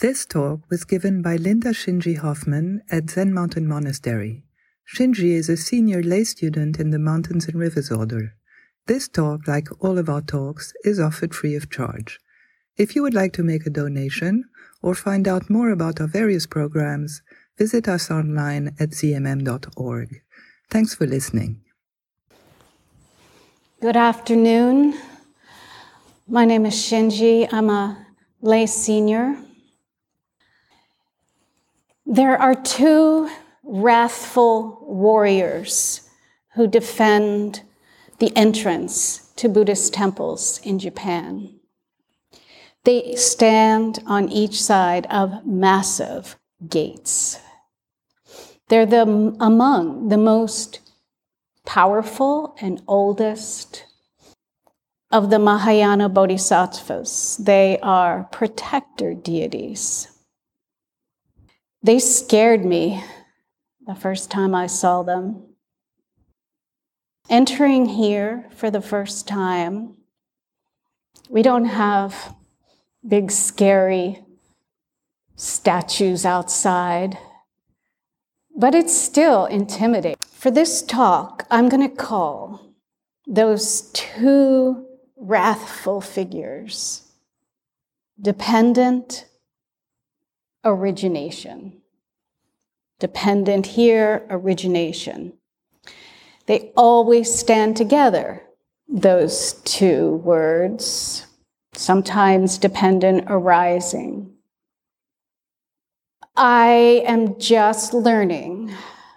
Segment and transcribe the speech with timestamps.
[0.00, 4.42] This talk was given by Linda Shinji Hoffman at Zen Mountain Monastery.
[4.92, 8.34] Shinji is a senior lay student in the Mountains and Rivers Order.
[8.88, 12.18] This talk, like all of our talks, is offered free of charge.
[12.76, 14.44] If you would like to make a donation
[14.82, 17.22] or find out more about our various programs,
[17.56, 20.22] visit us online at zmm.org.
[20.70, 21.62] Thanks for listening.
[23.80, 24.98] Good afternoon.
[26.26, 27.48] My name is Shinji.
[27.52, 28.06] I'm a
[28.42, 29.36] lay senior.
[32.06, 33.30] There are two
[33.62, 36.08] wrathful warriors
[36.54, 37.62] who defend
[38.18, 41.58] the entrance to Buddhist temples in Japan.
[42.84, 46.36] They stand on each side of massive
[46.68, 47.40] gates.
[48.68, 50.80] They're the, among the most
[51.64, 53.84] powerful and oldest
[55.10, 57.38] of the Mahayana bodhisattvas.
[57.38, 60.13] They are protector deities.
[61.84, 63.04] They scared me
[63.86, 65.42] the first time I saw them.
[67.28, 69.94] Entering here for the first time,
[71.28, 72.34] we don't have
[73.06, 74.24] big, scary
[75.36, 77.18] statues outside,
[78.56, 80.16] but it's still intimidating.
[80.22, 82.62] For this talk, I'm going to call
[83.26, 84.86] those two
[85.18, 87.02] wrathful figures
[88.18, 89.26] dependent
[90.64, 91.80] origination.
[92.98, 95.34] Dependent here, origination.
[96.46, 98.42] They always stand together,
[98.88, 101.26] those two words,
[101.72, 104.34] sometimes dependent arising.
[106.36, 108.72] I am just learning.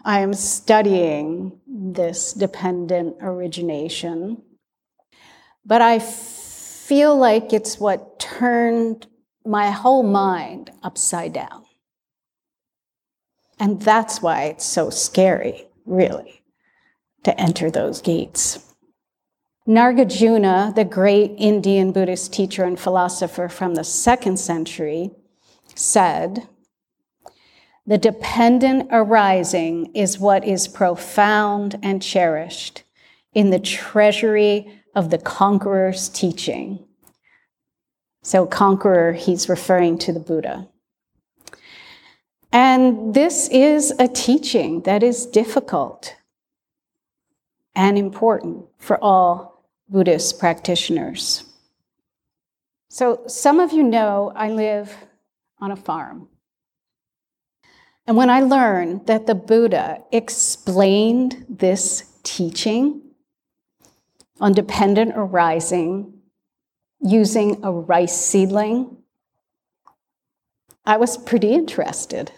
[0.06, 4.42] I am studying this dependent origination.
[5.66, 9.08] But I feel like it's what turned
[9.48, 11.66] my whole mind upside down.
[13.60, 16.44] And that's why it's so scary, really,
[17.24, 18.74] to enter those gates.
[19.68, 25.12] Nagarjuna, the great Indian Buddhist teacher and philosopher from the second century,
[25.76, 26.48] said,
[27.86, 32.84] The dependent arising is what is profound and cherished
[33.34, 36.87] in the treasury of the conqueror's teaching.
[38.28, 40.68] So, conqueror, he's referring to the Buddha.
[42.52, 46.14] And this is a teaching that is difficult
[47.74, 51.46] and important for all Buddhist practitioners.
[52.90, 54.94] So, some of you know I live
[55.60, 56.28] on a farm.
[58.08, 63.04] And when I learned that the Buddha explained this teaching
[64.42, 66.17] on dependent arising
[67.02, 68.98] using a rice seedling,
[70.86, 72.32] I was pretty interested.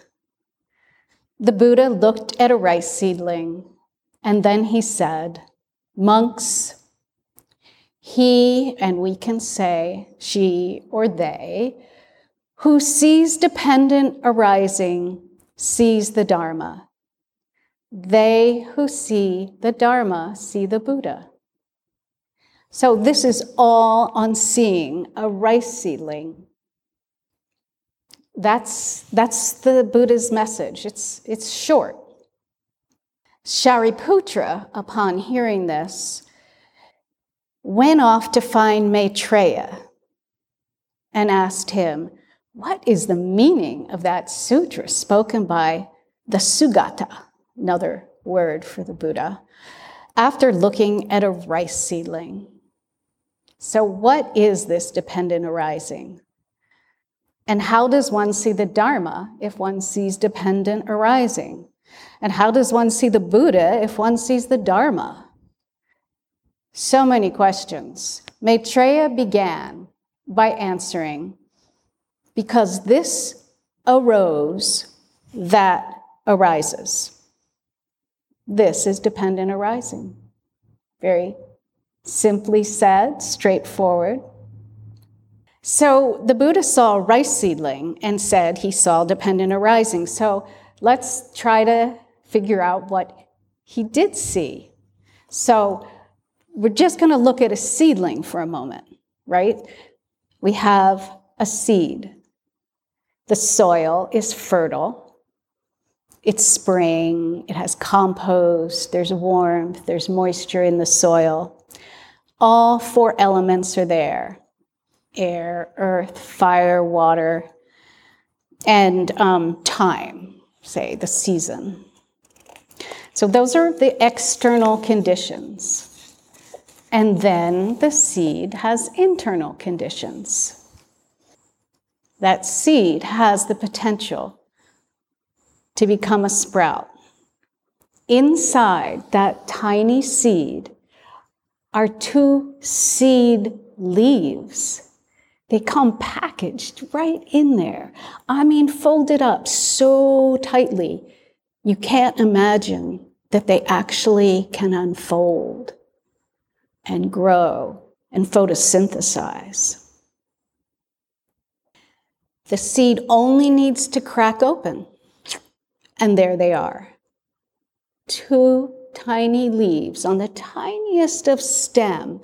[1.39, 3.63] The Buddha looked at a rice seedling
[4.23, 5.41] and then he said,
[5.95, 6.75] Monks,
[7.99, 11.75] he, and we can say she or they,
[12.55, 15.21] who sees dependent arising
[15.55, 16.89] sees the Dharma.
[17.91, 21.28] They who see the Dharma see the Buddha.
[22.71, 26.45] So this is all on seeing a rice seedling.
[28.35, 30.85] That's, that's the Buddha's message.
[30.85, 31.97] It's, it's short.
[33.43, 36.23] Shariputra, upon hearing this,
[37.63, 39.79] went off to find Maitreya
[41.11, 42.11] and asked him,
[42.53, 45.89] What is the meaning of that sutra spoken by
[46.27, 47.23] the Sugata,
[47.57, 49.41] another word for the Buddha,
[50.15, 52.58] after looking at a rice seedling?
[53.59, 56.21] So, what is this dependent arising?
[57.45, 61.67] And how does one see the Dharma if one sees dependent arising?
[62.21, 65.29] And how does one see the Buddha if one sees the Dharma?
[66.71, 68.21] So many questions.
[68.39, 69.89] Maitreya began
[70.25, 71.37] by answering,
[72.35, 73.43] because this
[73.85, 74.95] arose,
[75.33, 77.21] that arises.
[78.47, 80.15] This is dependent arising.
[81.01, 81.35] Very
[82.03, 84.21] simply said, straightforward.
[85.61, 90.07] So the Buddha saw a rice seedling and said he saw dependent arising.
[90.07, 90.47] So
[90.81, 93.27] let's try to figure out what
[93.63, 94.71] he did see.
[95.29, 95.87] So
[96.55, 98.85] we're just going to look at a seedling for a moment,
[99.27, 99.57] right?
[100.41, 102.15] We have a seed.
[103.27, 105.17] The soil is fertile.
[106.23, 107.45] It's spring.
[107.47, 108.91] It has compost.
[108.91, 109.85] There's warmth.
[109.85, 111.58] There's moisture in the soil.
[112.39, 114.39] All four elements are there
[115.15, 117.43] air, earth, fire, water.
[118.65, 121.85] and um, time, say the season.
[123.13, 126.15] So those are the external conditions.
[126.91, 130.65] And then the seed has internal conditions.
[132.19, 134.39] That seed has the potential
[135.75, 136.89] to become a sprout.
[138.07, 140.71] Inside that tiny seed
[141.73, 144.89] are two seed leaves.
[145.49, 147.91] They come packaged right in there.
[148.27, 151.15] I mean, folded up so tightly,
[151.63, 155.73] you can't imagine that they actually can unfold
[156.85, 157.81] and grow
[158.11, 159.85] and photosynthesize.
[162.47, 164.87] The seed only needs to crack open,
[165.99, 166.89] and there they are.
[168.07, 172.21] Two tiny leaves on the tiniest of stem,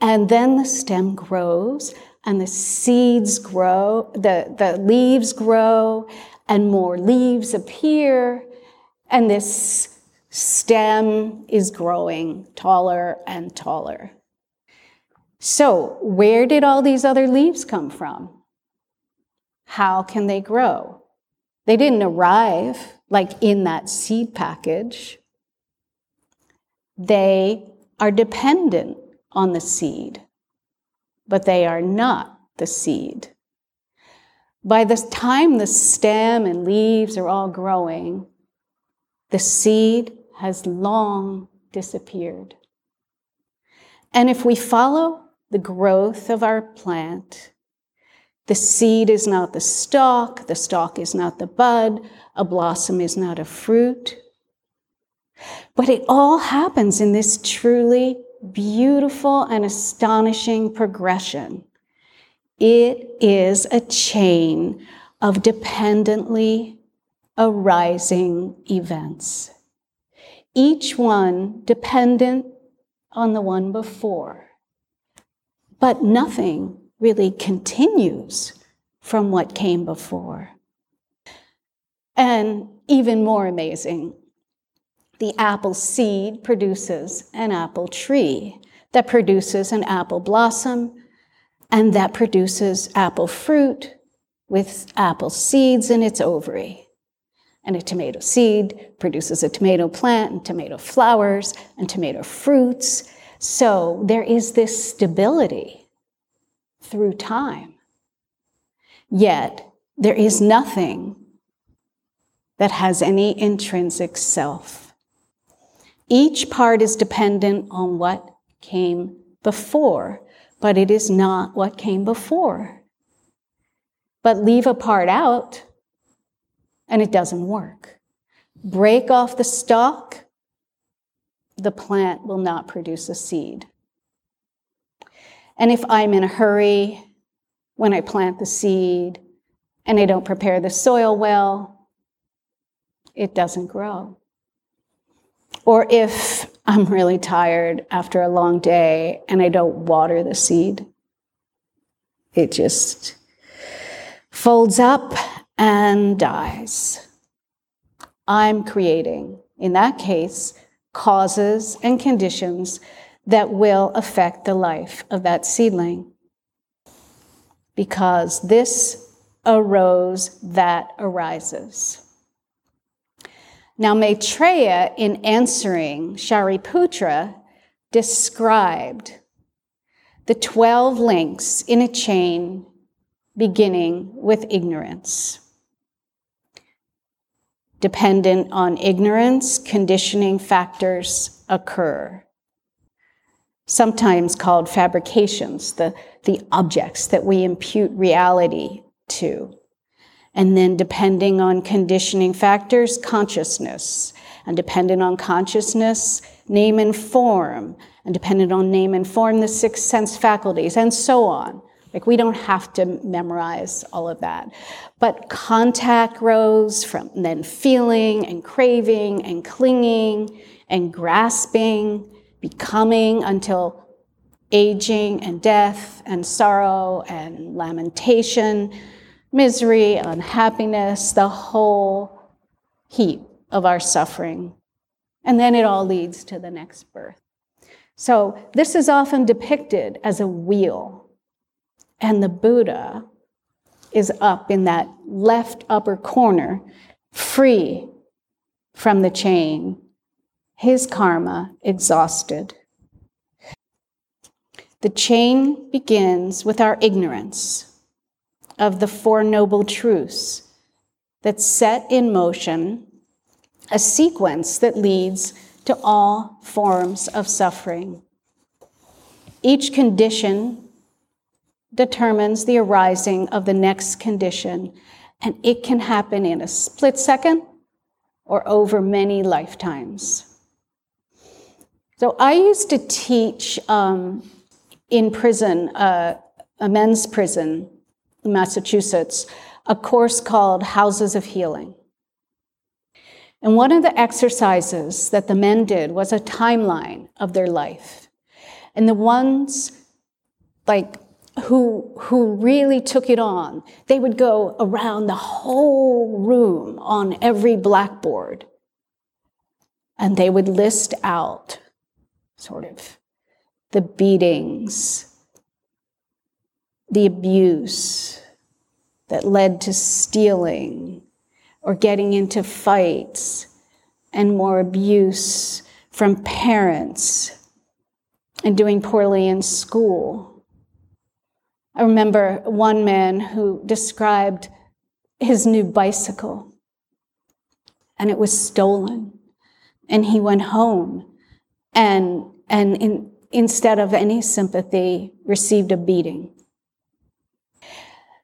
[0.00, 1.94] and then the stem grows
[2.24, 6.06] and the seeds grow, the, the leaves grow,
[6.48, 8.44] and more leaves appear,
[9.10, 9.98] and this
[10.30, 14.12] stem is growing taller and taller.
[15.40, 18.42] So, where did all these other leaves come from?
[19.64, 21.02] How can they grow?
[21.66, 25.17] They didn't arrive like in that seed package.
[26.98, 27.64] They
[28.00, 28.98] are dependent
[29.30, 30.22] on the seed,
[31.28, 33.28] but they are not the seed.
[34.64, 38.26] By the time the stem and leaves are all growing,
[39.30, 42.56] the seed has long disappeared.
[44.12, 47.52] And if we follow the growth of our plant,
[48.46, 52.00] the seed is not the stalk, the stalk is not the bud,
[52.34, 54.16] a blossom is not a fruit.
[55.78, 58.18] But it all happens in this truly
[58.50, 61.62] beautiful and astonishing progression.
[62.58, 64.84] It is a chain
[65.22, 66.80] of dependently
[67.38, 69.52] arising events,
[70.52, 72.46] each one dependent
[73.12, 74.48] on the one before.
[75.78, 78.52] But nothing really continues
[79.00, 80.50] from what came before.
[82.16, 84.14] And even more amazing,
[85.18, 88.60] the apple seed produces an apple tree
[88.92, 90.94] that produces an apple blossom
[91.70, 93.94] and that produces apple fruit
[94.48, 96.86] with apple seeds in its ovary.
[97.64, 103.12] And a tomato seed produces a tomato plant and tomato flowers and tomato fruits.
[103.38, 105.86] So there is this stability
[106.80, 107.74] through time.
[109.10, 109.66] Yet,
[109.98, 111.16] there is nothing
[112.58, 114.87] that has any intrinsic self.
[116.08, 118.28] Each part is dependent on what
[118.60, 120.22] came before,
[120.60, 122.82] but it is not what came before.
[124.22, 125.64] But leave a part out,
[126.88, 128.00] and it doesn't work.
[128.64, 130.24] Break off the stalk,
[131.56, 133.66] the plant will not produce a seed.
[135.58, 137.04] And if I'm in a hurry
[137.74, 139.20] when I plant the seed
[139.84, 141.88] and I don't prepare the soil well,
[143.14, 144.18] it doesn't grow.
[145.68, 150.86] Or if I'm really tired after a long day and I don't water the seed,
[152.32, 153.16] it just
[154.30, 155.12] folds up
[155.58, 157.06] and dies.
[158.26, 160.54] I'm creating, in that case,
[160.94, 162.80] causes and conditions
[163.26, 166.12] that will affect the life of that seedling.
[167.74, 169.12] Because this
[169.44, 172.07] arose that arises.
[173.78, 177.34] Now, Maitreya, in answering Shariputra,
[177.92, 179.14] described
[180.26, 182.66] the 12 links in a chain
[183.36, 185.38] beginning with ignorance.
[187.80, 192.24] Dependent on ignorance, conditioning factors occur
[193.68, 195.94] sometimes called fabrications, the,
[196.24, 199.57] the objects that we impute reality to.
[200.38, 204.14] And then, depending on conditioning factors, consciousness.
[204.46, 207.76] And dependent on consciousness, name and form.
[208.06, 211.60] And dependent on name and form, the six sense faculties, and so on.
[211.92, 214.50] Like, we don't have to memorize all of that.
[214.98, 222.08] But contact grows from then feeling and craving and clinging and grasping
[222.40, 223.86] becoming until
[224.52, 228.72] aging and death and sorrow and lamentation,
[229.32, 232.32] misery, unhappiness, the whole
[232.88, 233.20] heap
[233.50, 234.54] of our suffering.
[235.24, 237.20] And then it all leads to the next birth.
[237.96, 241.10] So this is often depicted as a wheel.
[242.00, 243.04] And the Buddha
[243.92, 246.60] is up in that left upper corner,
[247.12, 247.88] free
[248.74, 249.80] from the chain,
[250.56, 252.54] his karma exhausted.
[254.80, 257.67] The chain begins with our ignorance
[258.58, 260.42] of the Four Noble Truths
[261.22, 262.86] that set in motion
[263.70, 265.34] a sequence that leads
[265.64, 268.02] to all forms of suffering.
[269.42, 270.68] Each condition
[271.74, 274.72] determines the arising of the next condition,
[275.20, 277.42] and it can happen in a split second
[278.24, 280.24] or over many lifetimes.
[281.98, 284.28] So I used to teach um,
[284.88, 286.18] in prison, uh,
[286.60, 287.68] a men's prison
[288.28, 289.26] Massachusetts,
[289.66, 291.74] a course called Houses of Healing.
[293.42, 298.08] And one of the exercises that the men did was a timeline of their life.
[298.74, 299.72] And the ones
[300.66, 300.96] like
[301.44, 307.56] who, who really took it on, they would go around the whole room on every
[307.56, 308.44] blackboard
[309.98, 311.58] and they would list out
[312.36, 312.98] sort of
[313.72, 315.07] the beatings,
[316.90, 318.20] the abuse
[319.08, 321.02] that led to stealing
[321.62, 323.46] or getting into fights
[324.12, 327.50] and more abuse from parents
[328.44, 330.44] and doing poorly in school.
[331.74, 334.48] I remember one man who described
[335.20, 336.54] his new bicycle
[337.98, 339.18] and it was stolen
[339.88, 341.04] and he went home
[341.72, 346.32] and and in, instead of any sympathy received a beating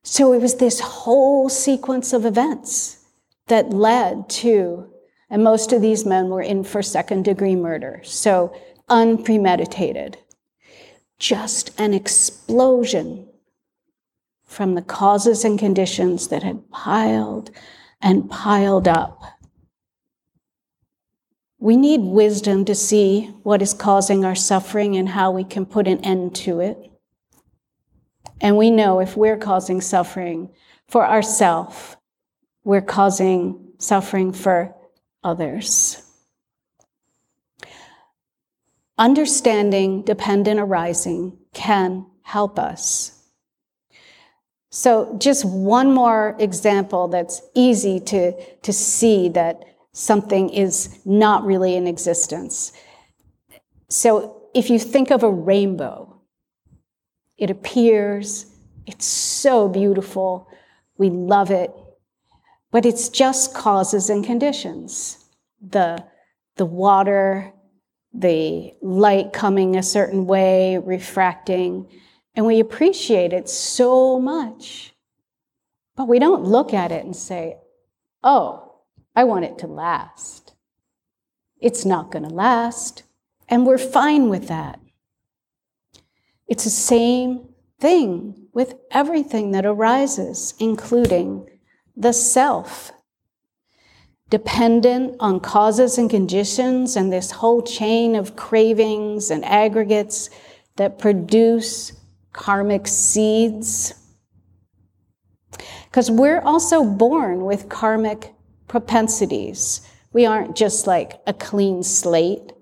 [0.04, 3.06] so it was this whole sequence of events
[3.46, 4.90] that led to,
[5.30, 8.54] and most of these men were in for second degree murder, so
[8.90, 10.18] unpremeditated.
[11.18, 13.26] Just an explosion
[14.44, 17.50] from the causes and conditions that had piled
[18.02, 19.22] and piled up.
[21.58, 25.88] We need wisdom to see what is causing our suffering and how we can put
[25.88, 26.90] an end to it.
[28.40, 30.50] And we know if we're causing suffering
[30.88, 31.96] for ourselves,
[32.64, 34.74] we're causing suffering for
[35.22, 36.00] others.
[38.96, 43.10] Understanding dependent arising can help us.
[44.70, 49.62] So, just one more example that's easy to, to see that
[49.92, 52.72] something is not really in existence.
[53.88, 56.13] So, if you think of a rainbow,
[57.36, 58.46] it appears,
[58.86, 60.48] it's so beautiful,
[60.96, 61.72] we love it,
[62.70, 65.24] but it's just causes and conditions.
[65.60, 66.04] The,
[66.56, 67.52] the water,
[68.12, 71.88] the light coming a certain way, refracting,
[72.34, 74.94] and we appreciate it so much.
[75.96, 77.58] But we don't look at it and say,
[78.22, 78.80] oh,
[79.14, 80.54] I want it to last.
[81.60, 83.04] It's not going to last.
[83.48, 84.80] And we're fine with that.
[86.46, 87.48] It's the same
[87.80, 91.48] thing with everything that arises, including
[91.96, 92.92] the self.
[94.30, 100.30] Dependent on causes and conditions and this whole chain of cravings and aggregates
[100.76, 101.92] that produce
[102.32, 103.94] karmic seeds.
[105.84, 108.34] Because we're also born with karmic
[108.66, 109.88] propensities.
[110.12, 112.52] We aren't just like a clean slate.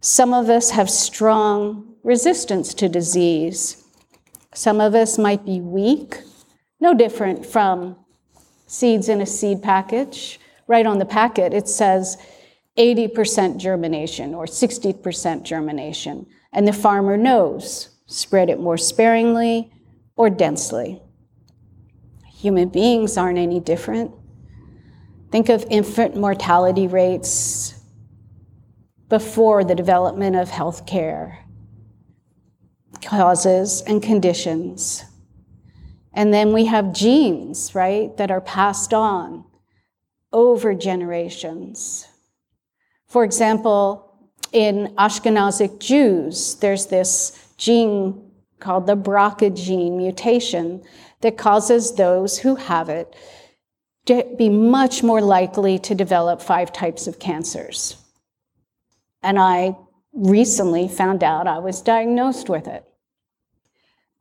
[0.00, 3.82] Some of us have strong resistance to disease.
[4.54, 6.20] Some of us might be weak,
[6.78, 7.96] no different from
[8.66, 10.38] seeds in a seed package.
[10.66, 12.16] Right on the packet, it says
[12.78, 16.26] 80% germination or 60% germination.
[16.52, 19.72] And the farmer knows spread it more sparingly
[20.14, 21.02] or densely.
[22.36, 24.12] Human beings aren't any different.
[25.32, 27.80] Think of infant mortality rates
[29.08, 31.43] before the development of healthcare
[33.04, 35.04] causes and conditions.
[36.12, 39.44] And then we have genes, right, that are passed on
[40.32, 42.08] over generations.
[43.06, 48.30] For example, in Ashkenazic Jews, there's this gene
[48.60, 50.82] called the BRCA gene mutation
[51.20, 53.14] that causes those who have it
[54.06, 57.96] to be much more likely to develop five types of cancers.
[59.22, 59.76] And I
[60.12, 62.84] recently found out I was diagnosed with it.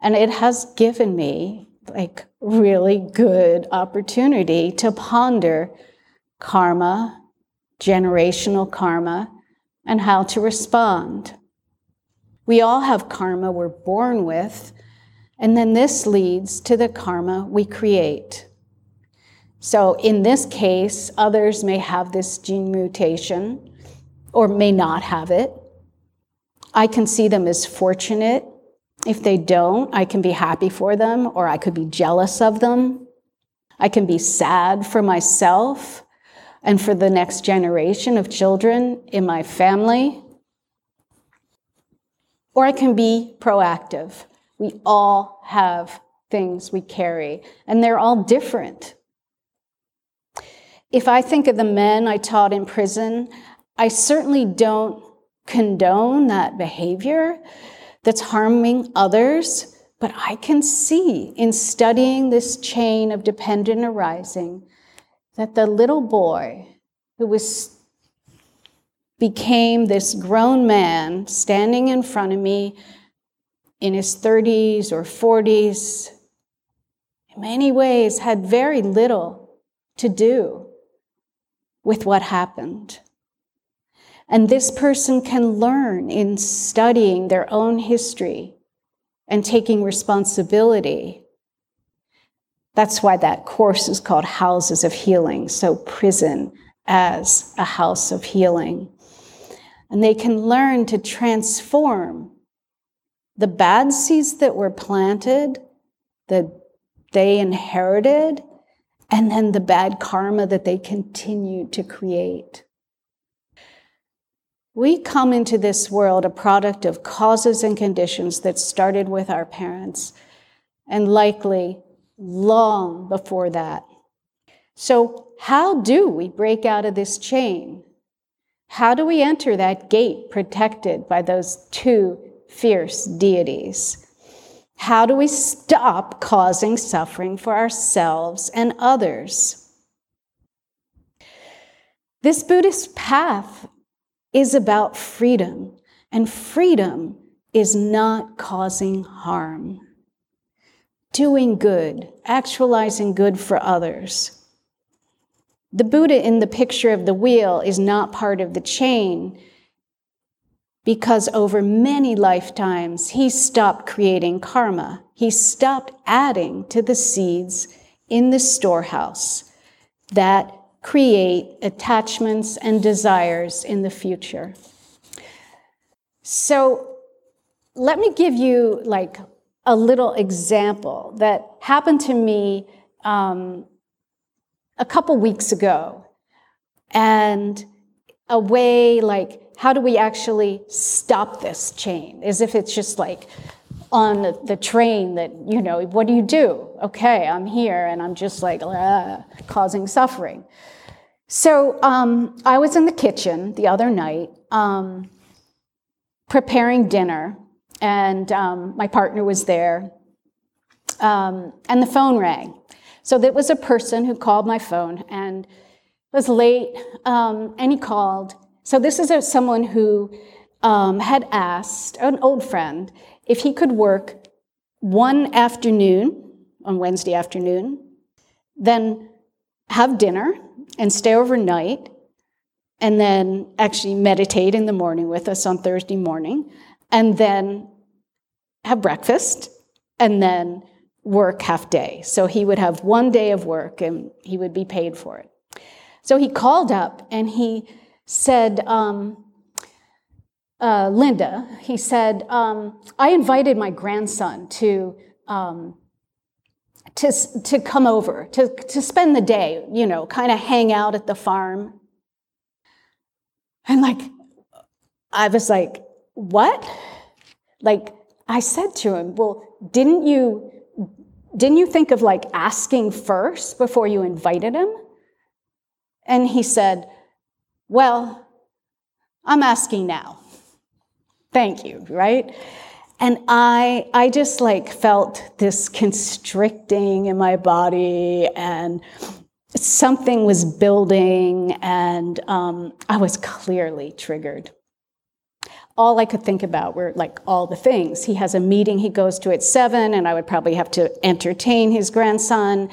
[0.04, 5.72] And it has given me like really good opportunity to ponder
[6.40, 7.22] karma,
[7.80, 9.32] generational karma,
[9.86, 11.34] and how to respond.
[12.46, 14.74] We all have karma we're born with,
[15.40, 18.48] And then this leads to the karma we create.
[19.60, 23.74] So in this case, others may have this gene mutation
[24.32, 25.52] or may not have it.
[26.74, 28.46] I can see them as fortunate.
[29.06, 32.60] If they don't, I can be happy for them or I could be jealous of
[32.60, 33.08] them.
[33.80, 36.06] I can be sad for myself
[36.62, 40.24] and for the next generation of children in my family.
[42.54, 44.26] Or I can be proactive.
[44.58, 48.96] We all have things we carry, and they're all different.
[50.92, 53.28] If I think of the men I taught in prison,
[53.78, 55.04] I certainly don't
[55.46, 57.40] condone that behavior
[58.04, 64.64] that's harming others, but I can see in studying this chain of dependent arising
[65.36, 66.68] that the little boy
[67.18, 67.78] who was
[69.20, 72.76] became this grown man standing in front of me
[73.80, 76.10] in his 30s or 40s
[77.34, 79.56] in many ways had very little
[79.98, 80.68] to do
[81.84, 83.00] with what happened.
[84.30, 88.56] And this person can learn in studying their own history
[89.28, 91.24] and taking responsibility.
[92.76, 95.50] That's why that course is called Houses of Healing.
[95.50, 96.54] So, prison
[96.86, 98.90] as a house of healing.
[99.90, 102.32] And they can learn to transform
[103.38, 105.60] the bad seeds that were planted,
[106.28, 106.52] that
[107.12, 108.44] they inherited,
[109.12, 112.64] and then the bad karma that they continue to create.
[114.76, 119.46] We come into this world a product of causes and conditions that started with our
[119.46, 120.14] parents
[120.90, 121.78] and likely
[122.18, 123.84] long before that.
[124.76, 127.84] So, how do we break out of this chain?
[128.68, 132.18] How do we enter that gate protected by those two
[132.50, 134.08] fierce deities?
[134.78, 139.70] How do we stop causing suffering for ourselves and others?
[142.24, 143.68] This Buddhist path
[144.34, 145.72] is about freedom,
[146.12, 147.16] and freedom
[147.54, 149.80] is not causing harm.
[151.12, 154.44] Doing good, actualizing good for others.
[155.72, 159.40] The Buddha in the picture of the wheel is not part of the chain
[160.86, 165.04] because over many lifetimes he stopped creating karma.
[165.14, 167.68] He stopped adding to the seeds
[168.10, 169.52] in the storehouse
[170.12, 174.54] that create attachments and desires in the future.
[176.22, 176.98] So
[177.74, 179.18] let me give you like
[179.66, 182.68] a little example that happened to me
[183.04, 183.66] um,
[184.78, 186.06] a couple weeks ago.
[186.92, 187.64] And
[188.30, 192.22] a way like, how do we actually stop this chain?
[192.24, 193.28] As if it's just like
[193.94, 196.68] on the train that, you know, what do you do?
[196.82, 198.62] Okay, I'm here and I'm just like
[199.48, 200.44] causing suffering.
[201.28, 205.10] So um, I was in the kitchen the other night um,
[206.28, 207.38] preparing dinner,
[207.82, 209.92] and um, my partner was there,
[211.00, 212.56] um, and the phone rang.
[213.04, 215.46] So there was a person who called my phone and
[216.12, 216.70] was late,
[217.06, 218.34] um, and he called.
[218.64, 220.12] So this is a, someone who
[220.62, 222.92] um, had asked an old friend
[223.26, 224.16] if he could work
[224.80, 226.32] one afternoon
[226.66, 227.80] on Wednesday afternoon,
[228.56, 229.10] then
[229.70, 230.34] have dinner
[230.78, 231.90] and stay overnight,
[232.80, 236.52] and then actually meditate in the morning with us on Thursday morning,
[236.92, 237.68] and then
[238.66, 239.50] have breakfast,
[240.00, 240.64] and then
[241.04, 242.02] work half day.
[242.04, 245.30] So he would have one day of work and he would be paid for it.
[246.02, 247.68] So he called up and he
[248.06, 249.23] said, um,
[250.64, 254.96] uh, Linda, he said, um, I invited my grandson to
[255.28, 255.78] um,
[256.96, 257.12] to,
[257.44, 261.08] to come over, to, to spend the day, you know, kind of hang out at
[261.08, 261.80] the farm.
[263.68, 264.02] And like,
[265.12, 266.64] I was like, what?
[267.62, 267.96] Like,
[268.28, 270.52] I said to him, well, didn't you,
[271.36, 274.70] didn't you think of like asking first before you invited him?
[276.06, 276.88] And he said,
[277.70, 278.28] well,
[279.26, 280.20] I'm asking now.
[281.34, 282.34] Thank you, right?
[283.00, 288.82] And I, I just like felt this constricting in my body and
[289.56, 294.52] something was building and um, I was clearly triggered.
[295.76, 298.06] All I could think about were like all the things.
[298.06, 300.92] He has a meeting he goes to at seven, and I would probably have to
[301.04, 302.70] entertain his grandson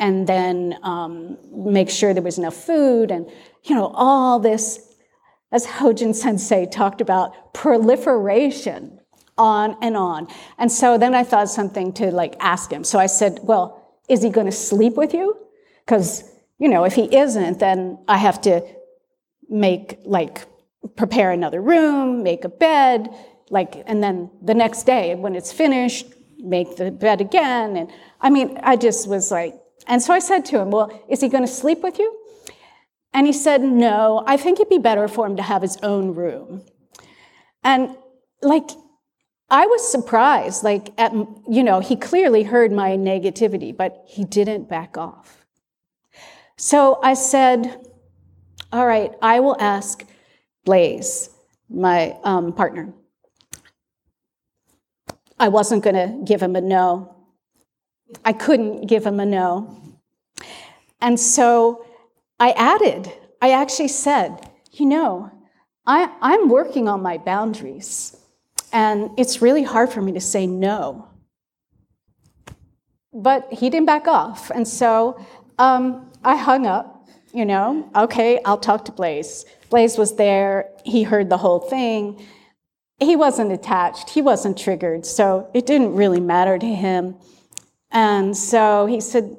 [0.00, 3.30] and then um, make sure there was enough food and,
[3.62, 4.89] you know, all this,
[5.52, 9.00] as Hojin Sensei talked about, proliferation
[9.36, 10.28] on and on.
[10.58, 12.84] And so then I thought something to like ask him.
[12.84, 15.36] So I said, well, is he going to sleep with you?
[15.84, 16.24] Because,
[16.58, 18.62] you know, if he isn't, then I have to
[19.48, 20.46] make like
[20.96, 23.08] prepare another room, make a bed,
[23.50, 26.06] like, and then the next day when it's finished,
[26.38, 27.76] make the bed again.
[27.76, 31.20] And I mean, I just was like, and so I said to him, well, is
[31.20, 32.19] he going to sleep with you?
[33.12, 36.14] And he said, no, I think it'd be better for him to have his own
[36.14, 36.64] room.
[37.64, 37.96] And
[38.40, 38.70] like,
[39.50, 44.68] I was surprised, like, at, you know, he clearly heard my negativity, but he didn't
[44.68, 45.44] back off.
[46.56, 47.84] So I said,
[48.72, 50.04] all right, I will ask
[50.64, 51.30] Blaze,
[51.68, 52.92] my um, partner.
[55.38, 57.16] I wasn't going to give him a no.
[58.24, 59.76] I couldn't give him a no.
[61.00, 61.84] And so
[62.40, 65.30] I added, I actually said, you know,
[65.86, 68.16] I, I'm working on my boundaries,
[68.72, 71.06] and it's really hard for me to say no.
[73.12, 74.50] But he didn't back off.
[74.50, 75.22] And so
[75.58, 79.44] um, I hung up, you know, okay, I'll talk to Blaze.
[79.68, 82.24] Blaze was there, he heard the whole thing.
[83.00, 87.16] He wasn't attached, he wasn't triggered, so it didn't really matter to him.
[87.90, 89.36] And so he said,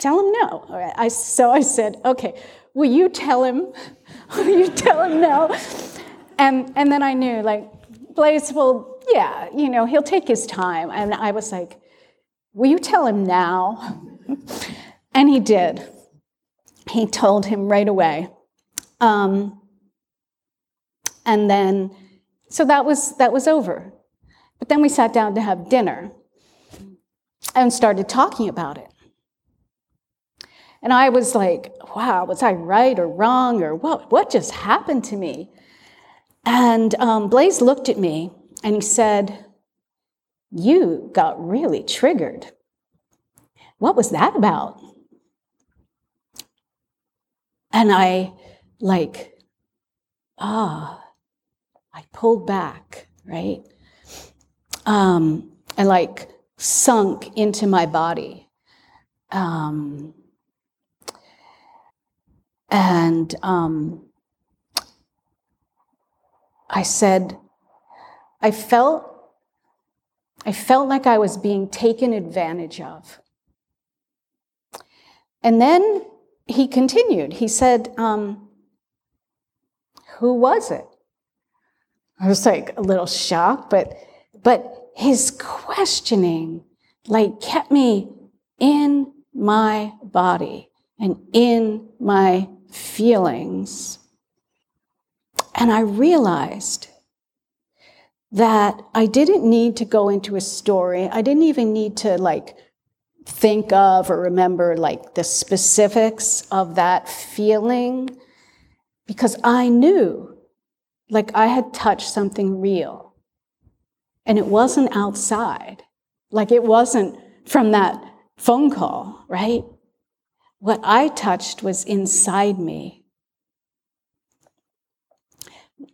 [0.00, 0.92] Tell him no.
[0.96, 2.40] I, so I said, Okay,
[2.74, 3.72] will you tell him?
[4.36, 5.56] Will you tell him no?
[6.38, 7.68] And, and then I knew, like,
[8.14, 10.90] Blaze will, yeah, you know, he'll take his time.
[10.90, 11.80] And I was like,
[12.54, 14.00] Will you tell him now?
[15.14, 15.82] and he did.
[16.88, 18.28] He told him right away.
[19.00, 19.60] Um,
[21.26, 21.90] and then,
[22.48, 23.92] so that was, that was over.
[24.58, 26.10] But then we sat down to have dinner
[27.54, 28.89] and started talking about it.
[30.82, 35.04] And I was like, wow, was I right or wrong or what, what just happened
[35.04, 35.50] to me?
[36.44, 38.30] And um, Blaze looked at me
[38.64, 39.44] and he said,
[40.50, 42.46] You got really triggered.
[43.78, 44.80] What was that about?
[47.72, 48.32] And I,
[48.80, 49.38] like,
[50.38, 51.02] ah,
[51.92, 53.62] I pulled back, right?
[54.86, 58.48] Um, and like sunk into my body.
[59.30, 60.14] Um,
[62.70, 64.06] and um,
[66.68, 67.36] I said,
[68.40, 69.04] I felt,
[70.46, 73.20] I felt like I was being taken advantage of.
[75.42, 76.04] And then
[76.46, 77.34] he continued.
[77.34, 78.48] He said, um,
[80.18, 80.84] "Who was it?"
[82.20, 83.96] I was like a little shocked, but
[84.42, 86.64] but his questioning
[87.06, 88.10] like kept me
[88.58, 93.98] in my body and in my feelings.
[95.54, 96.88] And I realized
[98.32, 101.08] that I didn't need to go into a story.
[101.08, 102.56] I didn't even need to like
[103.26, 108.16] think of or remember like the specifics of that feeling
[109.06, 110.36] because I knew
[111.10, 113.14] like I had touched something real.
[114.24, 115.82] And it wasn't outside.
[116.30, 118.02] Like it wasn't from that
[118.36, 119.64] phone call, right?
[120.60, 123.06] What I touched was inside me.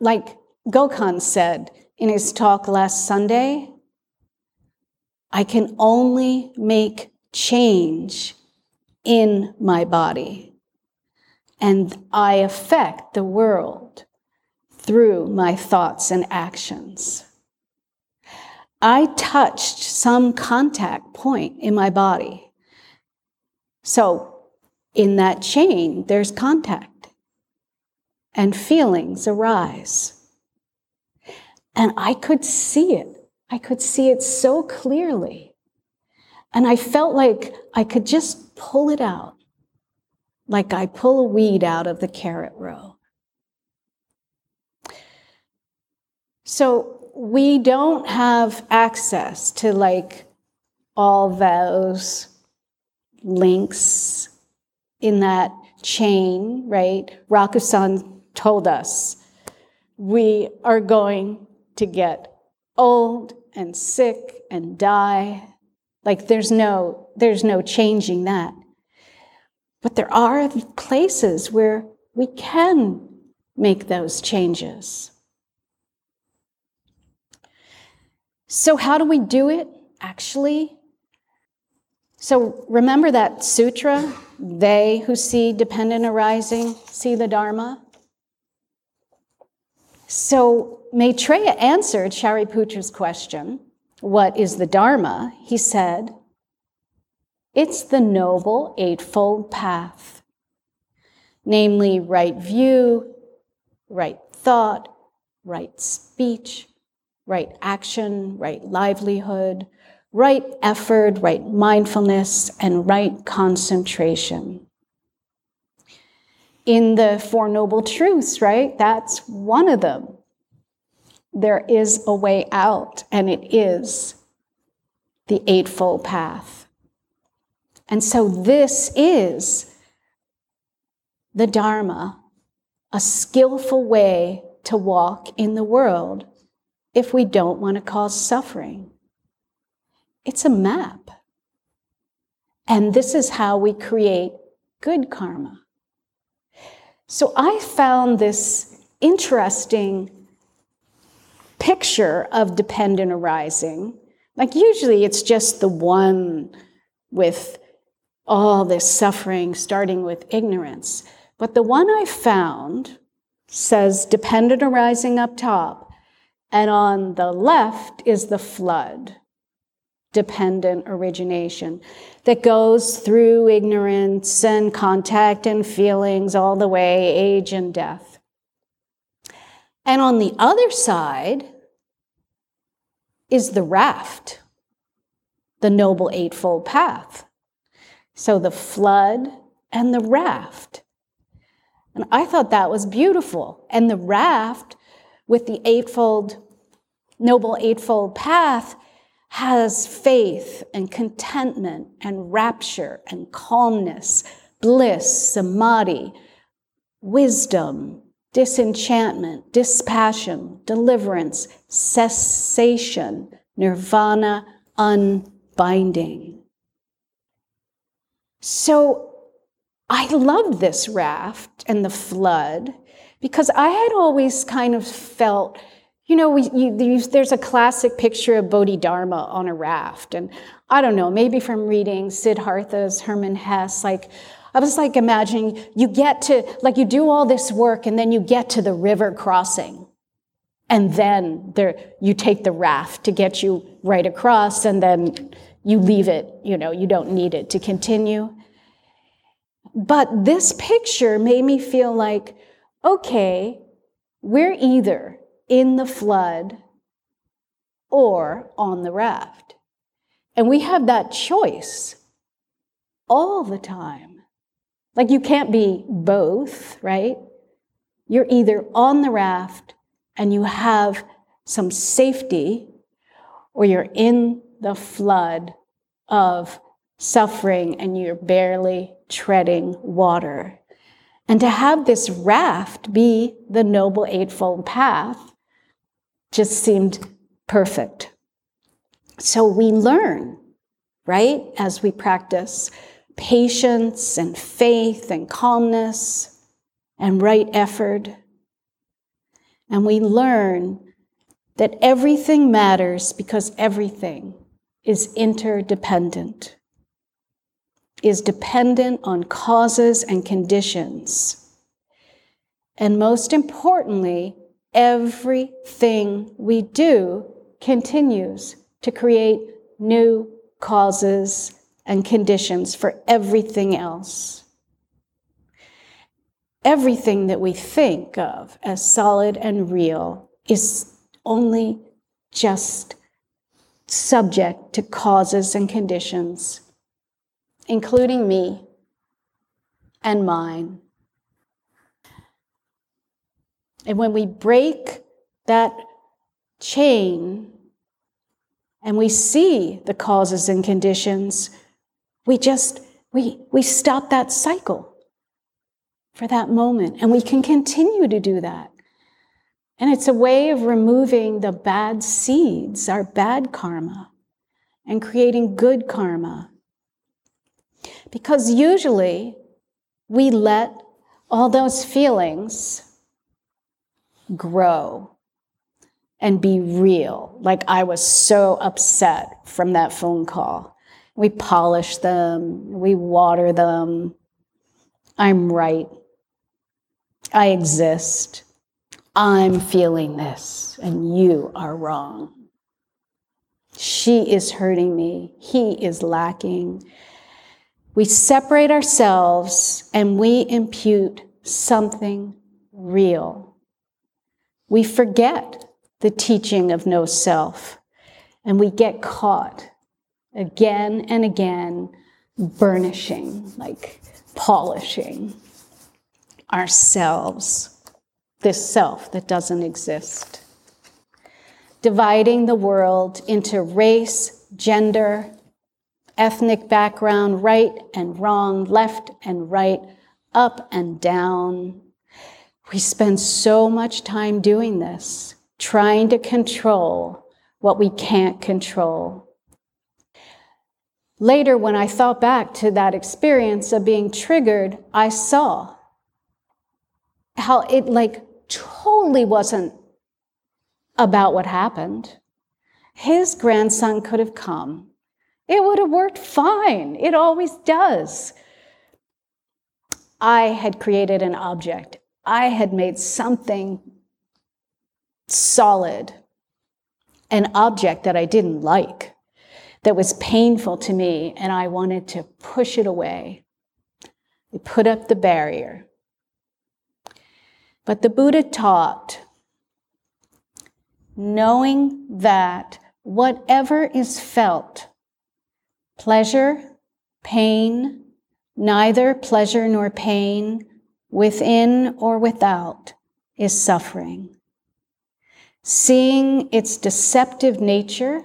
[0.00, 0.36] Like
[0.68, 3.70] Gokhan said in his talk last Sunday,
[5.30, 8.34] I can only make change
[9.04, 10.56] in my body,
[11.60, 14.04] and I affect the world
[14.72, 17.24] through my thoughts and actions.
[18.82, 22.50] I touched some contact point in my body.
[23.84, 24.35] So
[24.96, 27.08] in that chain, there's contact
[28.34, 30.14] and feelings arise.
[31.74, 33.28] And I could see it.
[33.50, 35.54] I could see it so clearly.
[36.52, 39.36] And I felt like I could just pull it out,
[40.48, 42.96] like I pull a weed out of the carrot row.
[46.44, 50.24] So we don't have access to like
[50.96, 52.28] all those
[53.22, 54.30] links
[55.00, 57.10] in that chain, right?
[57.28, 59.16] Rakusan told us
[59.96, 62.32] we are going to get
[62.76, 65.42] old and sick and die.
[66.04, 68.54] Like there's no there's no changing that.
[69.82, 73.08] But there are places where we can
[73.56, 75.10] make those changes.
[78.48, 79.68] So how do we do it?
[80.00, 80.76] Actually,
[82.16, 87.82] so remember that sutra, they who see dependent arising see the Dharma?
[90.06, 93.60] So Maitreya answered Shariputra's question,
[94.00, 95.32] What is the Dharma?
[95.42, 96.14] He said,
[97.54, 100.22] It's the Noble Eightfold Path,
[101.44, 103.14] namely right view,
[103.88, 104.94] right thought,
[105.44, 106.68] right speech,
[107.26, 109.66] right action, right livelihood,
[110.12, 114.66] right effort, right mindfulness, and right concentration.
[116.64, 118.76] In the Four Noble Truths, right?
[118.78, 120.08] That's one of them.
[121.32, 124.14] There is a way out, and it is
[125.28, 126.66] the Eightfold Path.
[127.88, 129.72] And so this is
[131.34, 132.18] the Dharma,
[132.92, 136.26] a skillful way to walk in the world
[136.94, 138.90] if we don't want to cause suffering.
[140.26, 141.08] It's a map.
[142.66, 144.32] And this is how we create
[144.80, 145.62] good karma.
[147.06, 150.10] So I found this interesting
[151.60, 153.96] picture of dependent arising.
[154.34, 156.50] Like, usually it's just the one
[157.12, 157.58] with
[158.26, 161.04] all this suffering, starting with ignorance.
[161.38, 162.98] But the one I found
[163.46, 165.92] says dependent arising up top,
[166.50, 169.14] and on the left is the flood
[170.16, 171.78] dependent origination
[172.24, 178.18] that goes through ignorance and contact and feelings all the way, age and death.
[179.84, 181.44] And on the other side
[183.28, 184.40] is the raft,
[185.60, 187.26] the Noble Eightfold Path.
[188.14, 189.28] So the flood
[189.70, 190.82] and the raft.
[191.94, 193.66] And I thought that was beautiful.
[193.68, 194.76] And the raft
[195.26, 196.42] with the eightfold,
[197.18, 198.76] Noble Eightfold Path
[199.36, 204.24] has faith and contentment and rapture and calmness,
[204.62, 206.10] bliss, samadhi,
[207.02, 208.00] wisdom,
[208.32, 214.46] disenchantment, dispassion, deliverance, cessation, nirvana,
[214.78, 216.42] unbinding.
[218.40, 219.16] So
[219.90, 222.72] I loved this raft and the flood
[223.20, 225.58] because I had always kind of felt
[226.06, 230.14] you know, we, you, there's a classic picture of Bodhidharma on a raft.
[230.14, 230.30] And
[230.70, 234.10] I don't know, maybe from reading Siddhartha's Hermann Hesse, like,
[234.54, 238.12] I was like imagining you get to, like, you do all this work and then
[238.12, 239.86] you get to the river crossing.
[240.70, 245.30] And then there, you take the raft to get you right across and then
[245.64, 248.34] you leave it, you know, you don't need it to continue.
[249.74, 252.36] But this picture made me feel like,
[252.84, 253.60] okay,
[254.22, 256.58] we're either in the flood
[257.90, 259.54] or on the raft.
[260.34, 261.96] And we have that choice
[263.08, 264.22] all the time.
[264.94, 267.16] Like you can't be both, right?
[268.08, 269.74] You're either on the raft
[270.16, 271.04] and you have
[271.44, 272.68] some safety,
[273.54, 275.54] or you're in the flood
[276.08, 276.58] of
[276.98, 280.58] suffering and you're barely treading water.
[281.28, 285.25] And to have this raft be the Noble Eightfold Path
[286.32, 286.98] just seemed
[287.46, 288.12] perfect.
[289.18, 290.38] So we learn,
[291.06, 292.70] right, as we practice
[293.16, 296.38] patience and faith and calmness
[296.98, 298.10] and right effort.
[299.70, 300.80] And we learn
[301.56, 304.34] that everything matters because everything
[304.84, 306.56] is interdependent,
[308.02, 311.42] is dependent on causes and conditions.
[312.76, 314.36] And most importantly,
[314.76, 317.24] everything we do
[317.60, 319.40] continues to create
[319.78, 321.54] new causes
[321.86, 324.44] and conditions for everything else.
[326.64, 330.92] Everything that we think of as solid and real is
[331.24, 331.78] only
[332.32, 332.96] just
[333.86, 336.60] subject to causes and conditions,
[337.66, 338.66] including me
[340.02, 340.80] and mine.
[343.86, 345.02] And when we break
[345.46, 345.72] that
[346.60, 347.52] chain
[348.82, 351.50] and we see the causes and conditions,
[352.26, 352.80] we just
[353.12, 354.94] we we stop that cycle
[356.14, 358.72] for that moment and we can continue to do that.
[359.78, 364.10] And it's a way of removing the bad seeds, our bad karma,
[364.86, 366.50] and creating good karma.
[368.10, 369.36] Because usually
[370.08, 370.72] we let
[371.30, 372.85] all those feelings
[374.34, 375.16] grow
[376.20, 377.36] and be real.
[377.40, 380.76] Like I was so upset from that phone call.
[381.14, 384.14] We polish them, we water them.
[385.18, 385.88] I'm right.
[387.32, 388.44] I exist.
[389.14, 392.32] I'm feeling this and you are wrong.
[393.78, 395.34] She is hurting me.
[395.38, 396.84] He is lacking.
[397.94, 402.36] We separate ourselves and we impute something
[402.72, 403.45] real.
[404.68, 405.64] We forget
[406.00, 407.78] the teaching of no self
[408.44, 409.68] and we get caught
[410.34, 411.88] again and again,
[412.38, 414.00] burnishing, like
[414.34, 415.34] polishing
[416.52, 417.76] ourselves
[418.40, 420.42] this self that doesn't exist.
[421.82, 425.32] Dividing the world into race, gender,
[426.18, 429.80] ethnic background, right and wrong, left and right,
[430.34, 431.80] up and down.
[432.72, 437.26] We spend so much time doing this, trying to control
[437.60, 439.28] what we can't control.
[441.18, 445.76] Later, when I thought back to that experience of being triggered, I saw
[447.36, 449.72] how it like totally wasn't
[450.98, 452.18] about what happened.
[452.94, 454.90] His grandson could have come.
[455.48, 456.96] It would have worked fine.
[456.96, 458.32] It always does.
[460.20, 461.98] I had created an object.
[462.26, 463.80] I had made something
[465.28, 466.12] solid,
[467.30, 469.14] an object that I didn't like,
[469.84, 473.44] that was painful to me, and I wanted to push it away.
[474.52, 475.86] I put up the barrier.
[477.84, 479.20] But the Buddha taught
[481.16, 484.88] knowing that whatever is felt,
[485.98, 486.62] pleasure,
[487.22, 488.04] pain,
[488.56, 490.66] neither pleasure nor pain,
[491.10, 492.92] within or without,
[493.36, 494.36] is suffering.
[495.62, 498.22] Seeing its deceptive nature,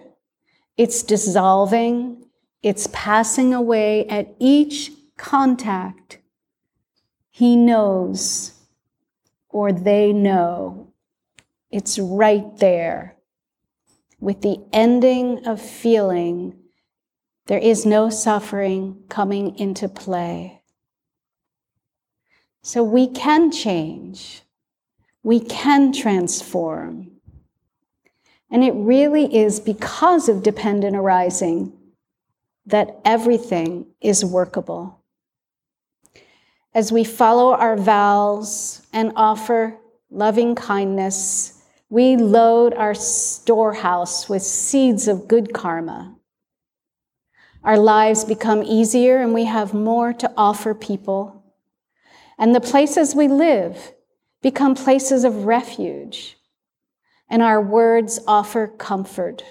[0.77, 2.25] its dissolving,
[2.61, 6.19] its passing away at each contact,
[7.29, 8.53] he knows
[9.49, 10.93] or they know.
[11.71, 13.15] It's right there.
[14.19, 16.55] With the ending of feeling,
[17.47, 20.60] there is no suffering coming into play.
[22.61, 24.41] So we can change.
[25.23, 27.11] We can transform.
[28.49, 31.73] And it really is because of dependent arising
[32.65, 35.01] that everything is workable
[36.73, 39.77] as we follow our vows and offer
[40.09, 46.15] loving kindness, we load our storehouse with seeds of good karma.
[47.63, 51.40] Our lives become easier and we have more to offer people.
[52.41, 53.93] And the places we live
[54.41, 56.37] become places of refuge.
[57.29, 59.43] And our words offer comfort.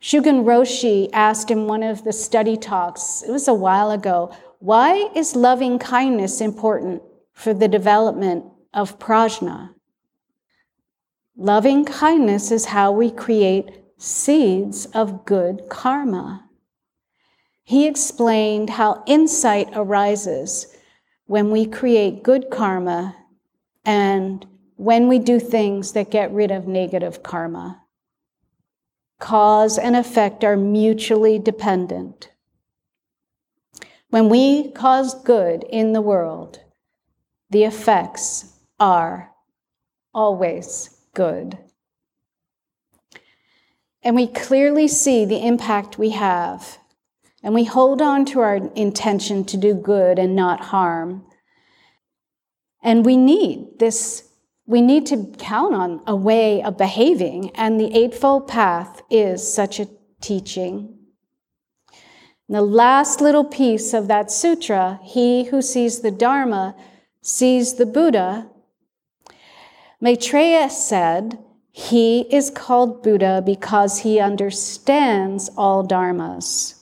[0.00, 5.10] Shugen Roshi asked in one of the study talks, it was a while ago, why
[5.14, 7.02] is loving kindness important
[7.34, 9.74] for the development of prajna?
[11.36, 16.48] Loving kindness is how we create seeds of good karma.
[17.64, 20.74] He explained how insight arises
[21.28, 23.14] when we create good karma
[23.84, 27.82] and when we do things that get rid of negative karma.
[29.20, 32.30] Cause and effect are mutually dependent.
[34.08, 36.60] When we cause good in the world,
[37.50, 39.30] the effects are
[40.14, 41.58] always good.
[44.02, 46.78] And we clearly see the impact we have,
[47.48, 51.24] and we hold on to our intention to do good and not harm.
[52.82, 54.28] And we need this,
[54.66, 59.80] we need to count on a way of behaving, and the Eightfold Path is such
[59.80, 59.88] a
[60.20, 60.94] teaching.
[62.48, 66.76] And the last little piece of that sutra, he who sees the Dharma
[67.22, 68.46] sees the Buddha.
[70.02, 71.38] Maitreya said,
[71.72, 76.77] he is called Buddha because he understands all dharmas.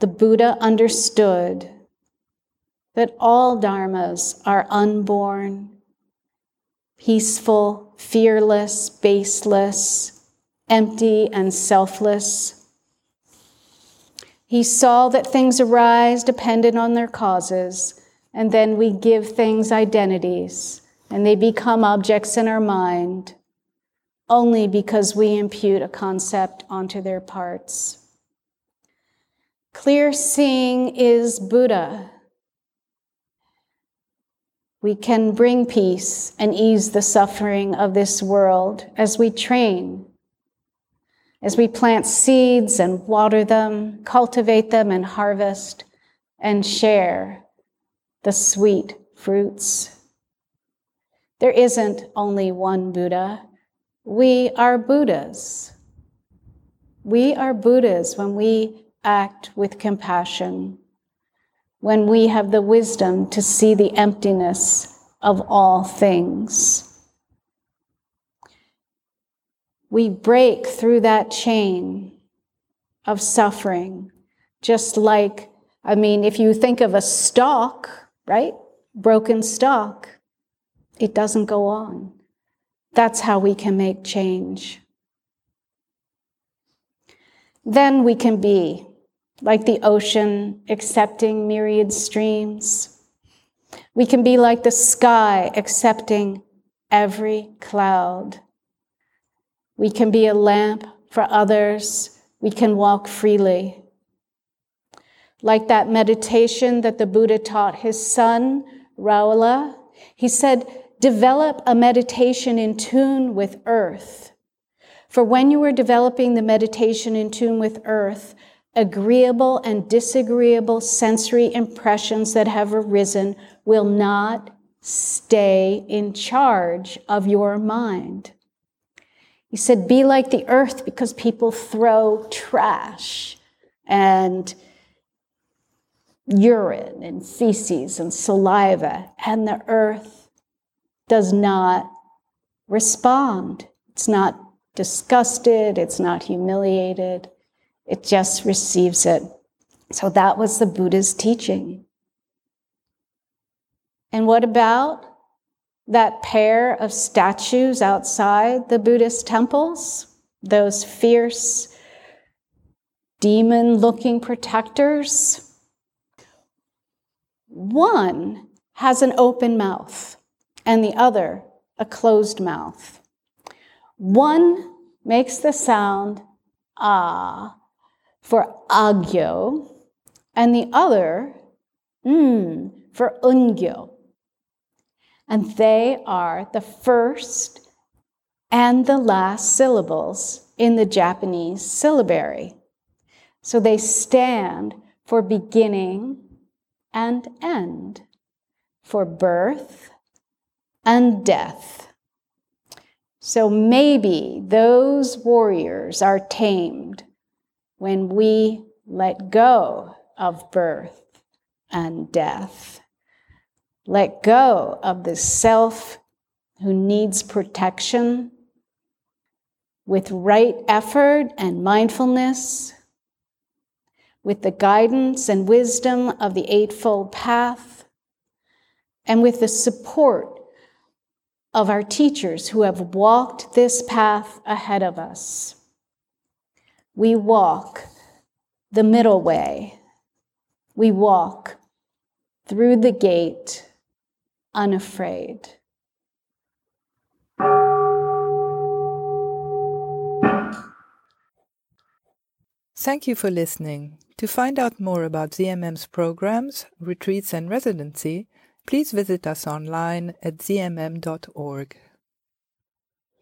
[0.00, 1.70] The Buddha understood
[2.94, 5.68] that all dharmas are unborn,
[6.98, 10.26] peaceful, fearless, baseless,
[10.68, 12.66] empty, and selfless.
[14.46, 18.00] He saw that things arise dependent on their causes,
[18.32, 20.80] and then we give things identities,
[21.10, 23.34] and they become objects in our mind
[24.30, 27.99] only because we impute a concept onto their parts.
[29.72, 32.10] Clear seeing is Buddha.
[34.82, 40.10] We can bring peace and ease the suffering of this world as we train
[41.42, 45.84] as we plant seeds and water them, cultivate them and harvest
[46.38, 47.44] and share
[48.22, 49.96] the sweet fruits.
[51.38, 53.42] There isn't only one Buddha.
[54.04, 55.72] We are Buddhas.
[57.02, 60.78] We are Buddhas when we act with compassion,
[61.80, 66.86] when we have the wisdom to see the emptiness of all things.
[69.88, 72.12] We break through that chain
[73.06, 74.12] of suffering,
[74.62, 75.50] just like,
[75.82, 77.88] I mean, if you think of a stalk,
[78.26, 78.54] right?
[78.94, 80.08] Broken stalk,
[80.98, 82.12] it doesn't go on.
[82.92, 84.80] That's how we can make change.
[87.64, 88.86] Then we can be
[89.40, 92.98] like the ocean, accepting myriad streams.
[93.94, 96.42] We can be like the sky, accepting
[96.90, 98.40] every cloud.
[99.76, 102.18] We can be a lamp for others.
[102.40, 103.82] We can walk freely.
[105.42, 108.64] Like that meditation that the Buddha taught his son,
[108.98, 109.74] Rahula,
[110.14, 110.66] he said,
[111.00, 114.32] develop a meditation in tune with earth.
[115.08, 118.34] For when you are developing the meditation in tune with earth,
[118.74, 127.58] agreeable and disagreeable sensory impressions that have arisen will not stay in charge of your
[127.58, 128.32] mind.
[129.48, 133.36] He said, Be like the earth because people throw trash
[133.86, 134.54] and
[136.26, 140.30] urine and feces and saliva, and the earth
[141.08, 141.90] does not
[142.68, 143.66] respond.
[143.88, 144.40] It's not
[144.76, 147.28] disgusted, it's not humiliated,
[147.90, 149.22] it just receives it.
[149.90, 151.84] So that was the Buddha's teaching.
[154.12, 155.04] And what about
[155.88, 160.06] that pair of statues outside the Buddhist temples?
[160.40, 161.76] Those fierce,
[163.18, 165.52] demon looking protectors?
[167.48, 170.16] One has an open mouth,
[170.64, 171.42] and the other
[171.76, 173.00] a closed mouth.
[173.96, 176.22] One makes the sound
[176.76, 177.56] ah,
[178.30, 179.68] for agyo,
[180.36, 181.34] and the other
[182.06, 183.90] mm, for ungyo.
[185.26, 187.58] And they are the first
[188.48, 192.54] and the last syllables in the Japanese syllabary.
[193.42, 194.74] So they stand
[195.04, 196.18] for beginning
[196.92, 198.02] and end,
[198.84, 199.90] for birth
[200.84, 201.88] and death.
[203.18, 207.02] So maybe those warriors are tamed
[207.80, 211.00] when we let go of birth
[211.70, 212.78] and death,
[213.86, 215.96] let go of the self
[216.60, 218.30] who needs protection
[219.86, 222.74] with right effort and mindfulness,
[224.22, 227.86] with the guidance and wisdom of the Eightfold Path,
[229.06, 230.38] and with the support
[231.54, 235.59] of our teachers who have walked this path ahead of us
[236.94, 237.84] we walk
[238.70, 239.80] the middle way.
[240.74, 241.56] We walk
[242.46, 243.72] through the gate
[244.54, 245.48] unafraid.
[252.76, 253.98] Thank you for listening.
[254.16, 258.26] To find out more about ZMM's programs, retreats, and residency,
[258.66, 261.76] please visit us online at zmm.org.